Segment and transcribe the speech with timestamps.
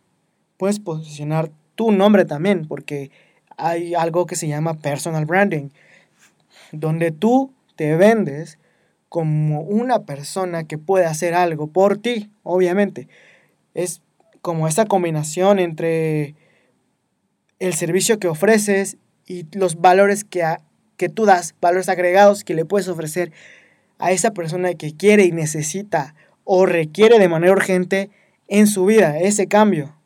[0.57, 3.11] Puedes posicionar tu nombre también, porque
[3.57, 5.69] hay algo que se llama personal branding,
[6.73, 8.59] donde tú te vendes
[9.09, 13.09] como una persona que puede hacer algo por ti, obviamente.
[13.75, 14.03] Es
[14.43, 16.35] como esa combinación entre
[17.59, 20.45] el servicio que ofreces y los valores que,
[20.97, 23.33] que tú das, valores agregados que le puedes ofrecer
[23.99, 26.15] a esa persona que quiere y necesita
[26.45, 28.11] o requiere de manera urgente
[28.49, 29.97] en su vida ese cambio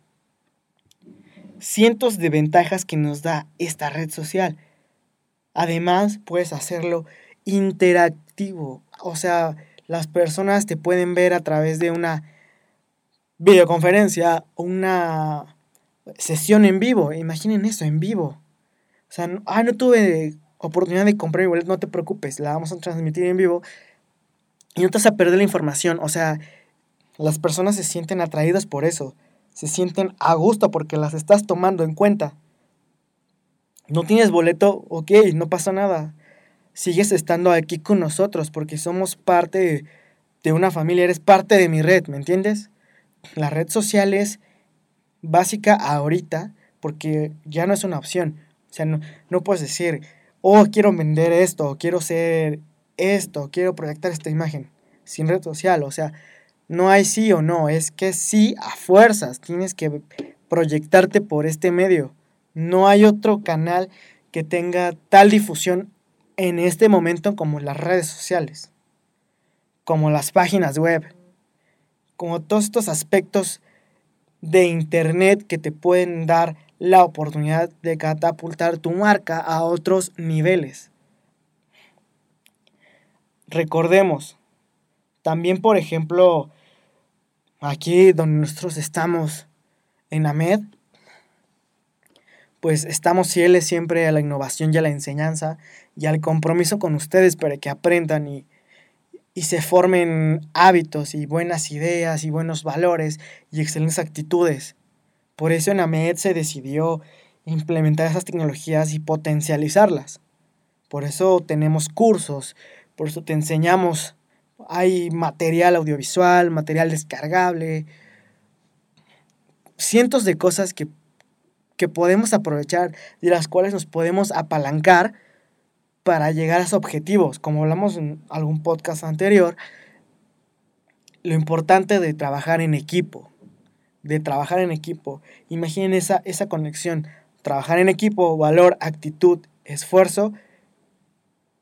[1.60, 4.56] cientos de ventajas que nos da esta red social.
[5.54, 7.04] Además, puedes hacerlo
[7.44, 8.82] interactivo.
[9.00, 12.24] O sea, las personas te pueden ver a través de una
[13.38, 15.56] videoconferencia o una
[16.18, 17.12] sesión en vivo.
[17.12, 18.40] Imaginen eso, en vivo.
[19.10, 22.52] O sea, no, ah, no tuve oportunidad de comprar mi boleto, no te preocupes, la
[22.52, 23.62] vamos a transmitir en vivo.
[24.76, 25.98] Y no te vas a perder la información.
[26.00, 26.38] O sea,
[27.18, 29.14] las personas se sienten atraídas por eso
[29.54, 32.34] se sienten a gusto porque las estás tomando en cuenta.
[33.88, 36.14] No tienes boleto, ok, no pasa nada.
[36.72, 39.84] sigues estando aquí con nosotros porque somos parte
[40.42, 42.70] de, una familia, eres parte de mi red, ¿me entiendes?
[43.34, 44.40] La red social es
[45.20, 48.36] básica ahorita porque ya no es una opción.
[48.70, 50.02] O sea, no, no puedes decir,
[50.42, 52.60] oh, quiero vender esto, quiero ser
[52.96, 54.70] esto, quiero proyectar esta imagen
[55.04, 55.82] sin red social.
[55.82, 56.12] O sea,
[56.68, 60.02] no hay sí o no, es que sí a fuerzas, tienes que
[60.48, 62.14] proyectarte por este medio.
[62.54, 63.88] No hay otro canal
[64.30, 65.90] que tenga tal difusión
[66.36, 68.70] en este momento como las redes sociales,
[69.84, 71.04] como las páginas web,
[72.16, 73.60] como todos estos aspectos
[74.40, 80.90] de Internet que te pueden dar la oportunidad de catapultar tu marca a otros niveles.
[83.46, 84.38] Recordemos,
[85.22, 86.50] también por ejemplo,
[87.60, 89.46] aquí donde nosotros estamos
[90.08, 90.60] en AMED,
[92.60, 95.58] pues estamos fieles siempre a la innovación y a la enseñanza
[95.96, 98.46] y al compromiso con ustedes para que aprendan y,
[99.34, 103.20] y se formen hábitos y buenas ideas y buenos valores
[103.50, 104.76] y excelentes actitudes.
[105.40, 107.00] Por eso en AMED se decidió
[107.46, 110.20] implementar esas tecnologías y potencializarlas.
[110.90, 112.56] Por eso tenemos cursos,
[112.94, 114.16] por eso te enseñamos,
[114.68, 117.86] hay material audiovisual, material descargable,
[119.78, 120.88] cientos de cosas que,
[121.78, 125.14] que podemos aprovechar, de las cuales nos podemos apalancar
[126.02, 127.38] para llegar a esos objetivos.
[127.38, 129.56] Como hablamos en algún podcast anterior,
[131.22, 133.29] lo importante de trabajar en equipo,
[134.02, 135.20] de trabajar en equipo.
[135.48, 137.06] Imaginen esa, esa conexión,
[137.42, 140.32] trabajar en equipo, valor, actitud, esfuerzo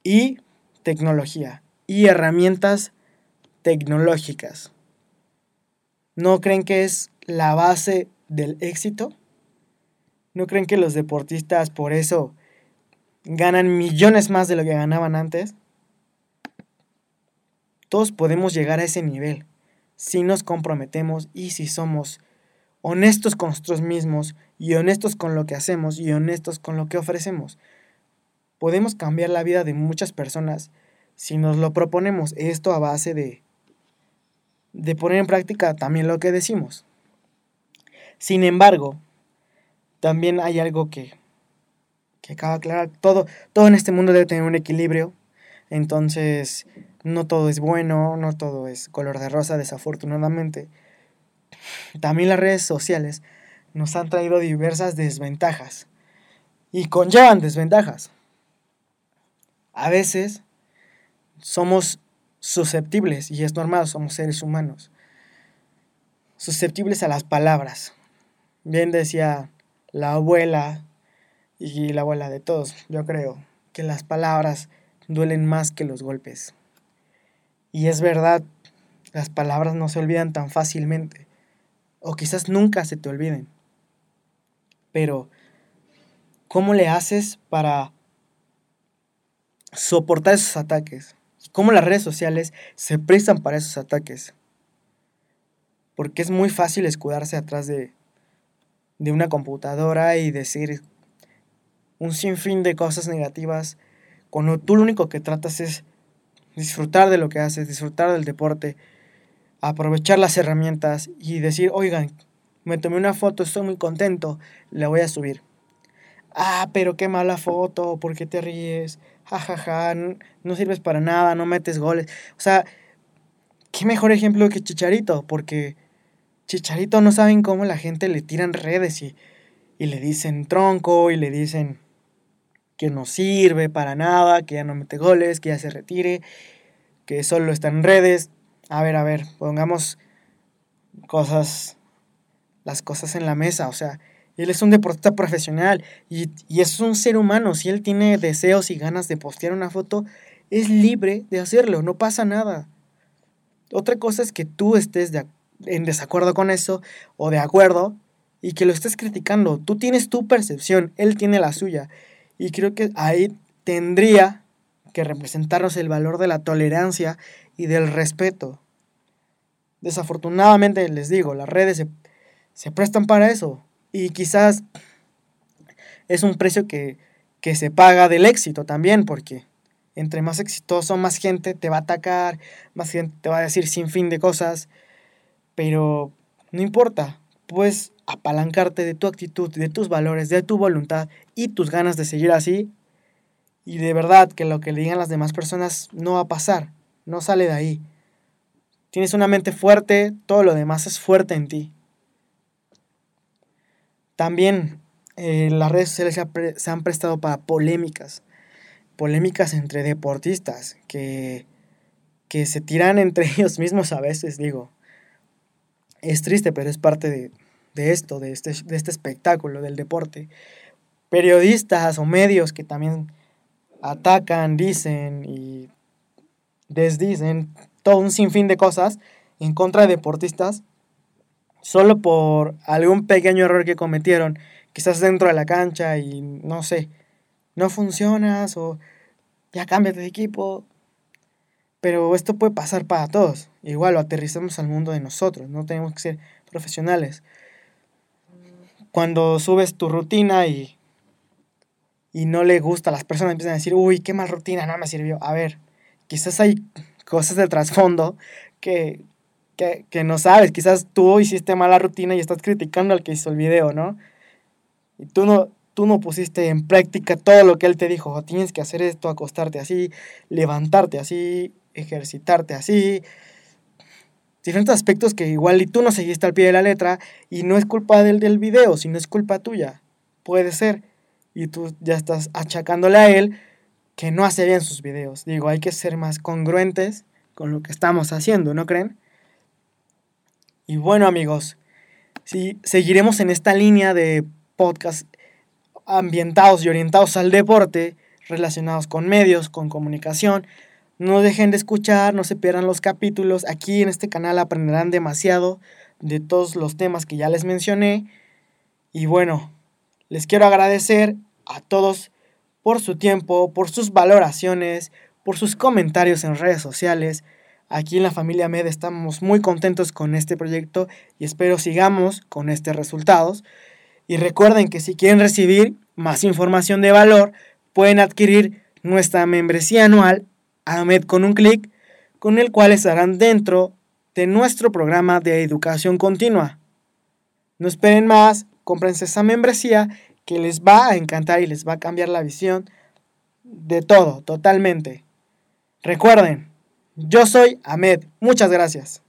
[0.02, 0.38] y
[0.83, 2.92] tecnología y herramientas
[3.62, 4.73] tecnológicas.
[6.14, 9.16] ¿No creen que es la base del éxito?
[10.35, 12.35] ¿No creen que los deportistas por eso
[13.25, 15.54] ganan millones más de lo que ganaban antes?
[17.88, 19.47] Todos podemos llegar a ese nivel
[19.97, 22.21] si nos comprometemos y si somos
[22.82, 26.99] honestos con nosotros mismos y honestos con lo que hacemos y honestos con lo que
[26.99, 27.58] ofrecemos.
[28.58, 30.70] Podemos cambiar la vida de muchas personas
[31.14, 32.35] si nos lo proponemos.
[32.37, 33.42] Esto a base de,
[34.73, 36.85] de poner en práctica también lo que decimos.
[38.18, 38.97] Sin embargo,
[40.00, 41.14] también hay algo que,
[42.20, 42.90] que acaba de aclarar.
[43.00, 45.12] Todo, todo en este mundo debe tener un equilibrio.
[45.70, 46.66] Entonces,
[47.04, 50.68] no todo es bueno, no todo es color de rosa, desafortunadamente.
[52.00, 53.23] También las redes sociales
[53.75, 55.87] nos han traído diversas desventajas
[56.73, 58.11] y conllevan desventajas.
[59.73, 60.42] A veces
[61.40, 62.00] somos
[62.40, 64.90] susceptibles, y es normal, somos seres humanos,
[66.37, 67.92] susceptibles a las palabras.
[68.64, 69.50] Bien decía
[69.92, 70.85] la abuela
[71.59, 73.42] y la abuela de todos, yo creo,
[73.73, 74.68] que las palabras
[75.07, 76.54] duelen más que los golpes.
[77.71, 78.42] Y es verdad,
[79.12, 81.27] las palabras no se olvidan tan fácilmente,
[82.00, 83.49] o quizás nunca se te olviden.
[84.93, 85.28] Pero,
[86.49, 87.93] ¿cómo le haces para
[89.73, 91.17] soportar esos ataques?
[91.52, 94.35] ¿Cómo las redes sociales se prestan para esos ataques?
[95.95, 97.93] Porque es muy fácil escudarse atrás de,
[98.99, 100.83] de una computadora y decir
[101.99, 103.76] un sinfín de cosas negativas
[104.31, 105.85] cuando tú lo único que tratas es
[106.55, 108.76] disfrutar de lo que haces, disfrutar del deporte,
[109.60, 112.12] aprovechar las herramientas y decir, oigan,
[112.64, 114.38] me tomé una foto, estoy muy contento,
[114.70, 115.42] la voy a subir.
[116.34, 118.98] Ah, pero qué mala foto, ¿por qué te ríes?
[119.24, 122.06] Ja, ja, ja, no, sirves para nada, no metes goles.
[122.32, 122.64] O sea,
[123.72, 125.76] qué mejor ejemplo que Chicharito, porque
[126.46, 129.16] Chicharito no saben cómo la gente le tiran redes y,
[129.78, 131.78] y le dicen tronco y le dicen
[132.76, 136.22] que no sirve para nada, que ya no mete goles, que ya se retire,
[137.06, 138.30] que solo está en redes.
[138.68, 139.98] A ver, a ver, pongamos
[141.06, 141.76] cosas,
[142.64, 143.98] las cosas en la mesa, o sea,
[144.37, 147.54] él es un deportista profesional y, y, es un ser humano.
[147.54, 150.04] Si él tiene deseos y ganas de postear una foto,
[150.50, 152.68] es libre de hacerlo, no pasa nada.
[153.72, 155.12] Otra cosa es que tú estés
[155.66, 156.82] en desacuerdo con eso
[157.16, 157.96] o de acuerdo
[158.40, 159.58] y que lo estés criticando.
[159.58, 161.88] Tú tienes tu percepción, él tiene la suya.
[162.38, 164.44] Y creo que ahí tendría
[164.92, 167.18] que representarnos el valor de la tolerancia
[167.58, 168.58] y del respeto.
[169.82, 171.88] Desafortunadamente, les digo, las redes se,
[172.54, 173.62] se prestan para eso.
[173.92, 174.62] Y quizás
[176.08, 176.96] es un precio que,
[177.42, 179.44] que se paga del éxito también, porque
[179.94, 182.38] entre más exitoso, más gente te va a atacar,
[182.74, 184.68] más gente te va a decir sin fin de cosas,
[185.54, 186.12] pero
[186.52, 191.70] no importa, puedes apalancarte de tu actitud, de tus valores, de tu voluntad y tus
[191.70, 192.70] ganas de seguir así
[193.64, 196.72] Y de verdad que lo que le digan las demás personas no va a pasar,
[197.08, 197.80] no sale de ahí.
[198.90, 201.72] Tienes una mente fuerte, todo lo demás es fuerte en ti.
[204.14, 204.80] También
[205.16, 206.20] eh, las redes sociales
[206.56, 208.22] se, han prestado para polémicas,
[208.96, 211.46] polémicas entre deportistas que,
[212.28, 214.70] que se tiran entre ellos mismos a veces, digo.
[216.02, 217.30] Es triste, pero es parte de,
[217.74, 220.28] de esto, de este, de este espectáculo, del deporte.
[221.08, 223.10] Periodistas o medios que también
[223.80, 225.70] atacan, dicen y
[226.68, 228.98] desdicen todo un sinfín de cosas
[229.40, 230.62] en contra de deportistas
[231.62, 234.38] solo por algún pequeño error que cometieron,
[234.72, 236.88] quizás dentro de la cancha y no sé,
[237.56, 238.78] no funcionas o
[239.52, 240.64] ya cámbiate de equipo.
[241.80, 243.50] Pero esto puede pasar para todos.
[243.62, 246.18] Igual lo aterrizamos al mundo de nosotros, no tenemos que ser
[246.50, 247.22] profesionales.
[248.90, 250.76] Cuando subes tu rutina y,
[252.12, 254.87] y no le gusta, las personas empiezan a decir, uy, qué mal rutina, no me
[254.87, 255.18] sirvió.
[255.22, 255.58] A ver,
[256.08, 256.56] quizás hay
[257.04, 258.16] cosas de trasfondo
[258.60, 259.00] que,
[259.56, 260.50] que, que no sabes.
[260.50, 263.96] Quizás tú hiciste mala rutina y estás criticando al que hizo el video, ¿no?
[264.98, 268.20] Y tú no, tú no pusiste en práctica todo lo que él te dijo.
[268.22, 269.92] Tienes que hacer esto, acostarte así,
[270.28, 273.02] levantarte así, ejercitarte así.
[274.44, 276.98] Diferentes aspectos que igual y tú no seguiste al pie de la letra
[277.30, 279.82] y no es culpa del, del video, sino es culpa tuya.
[280.22, 280.82] Puede ser.
[281.34, 283.38] Y tú ya estás achacándole a él
[283.99, 285.25] que no hace bien sus videos.
[285.25, 288.97] Digo, hay que ser más congruentes con lo que estamos haciendo, ¿no creen?
[290.69, 291.59] Y bueno, amigos,
[292.23, 294.23] si seguiremos en esta línea de
[294.55, 295.05] podcast
[295.85, 297.97] ambientados y orientados al deporte,
[298.28, 300.47] relacionados con medios, con comunicación.
[300.99, 303.45] No dejen de escuchar, no se pierdan los capítulos.
[303.49, 305.59] Aquí en este canal aprenderán demasiado
[305.99, 308.07] de todos los temas que ya les mencioné.
[308.93, 309.50] Y bueno,
[310.09, 312.13] les quiero agradecer a todos
[312.69, 314.93] por su tiempo, por sus valoraciones,
[315.25, 317.25] por sus comentarios en redes sociales.
[317.71, 320.87] Aquí en la familia Med estamos muy contentos con este proyecto
[321.19, 323.43] y espero sigamos con estos resultados.
[324.07, 327.33] Y recuerden que si quieren recibir más información de valor,
[327.73, 330.26] pueden adquirir nuestra membresía anual
[330.67, 331.71] AMED con un clic,
[332.19, 333.73] con el cual estarán dentro
[334.15, 336.59] de nuestro programa de educación continua.
[337.59, 339.89] No esperen más, cómprense esa membresía
[340.28, 342.69] que les va a encantar y les va a cambiar la visión
[343.45, 345.02] de todo, totalmente.
[345.82, 346.49] Recuerden,
[346.97, 348.04] yo soy Ahmed.
[348.21, 349.00] Muchas gracias.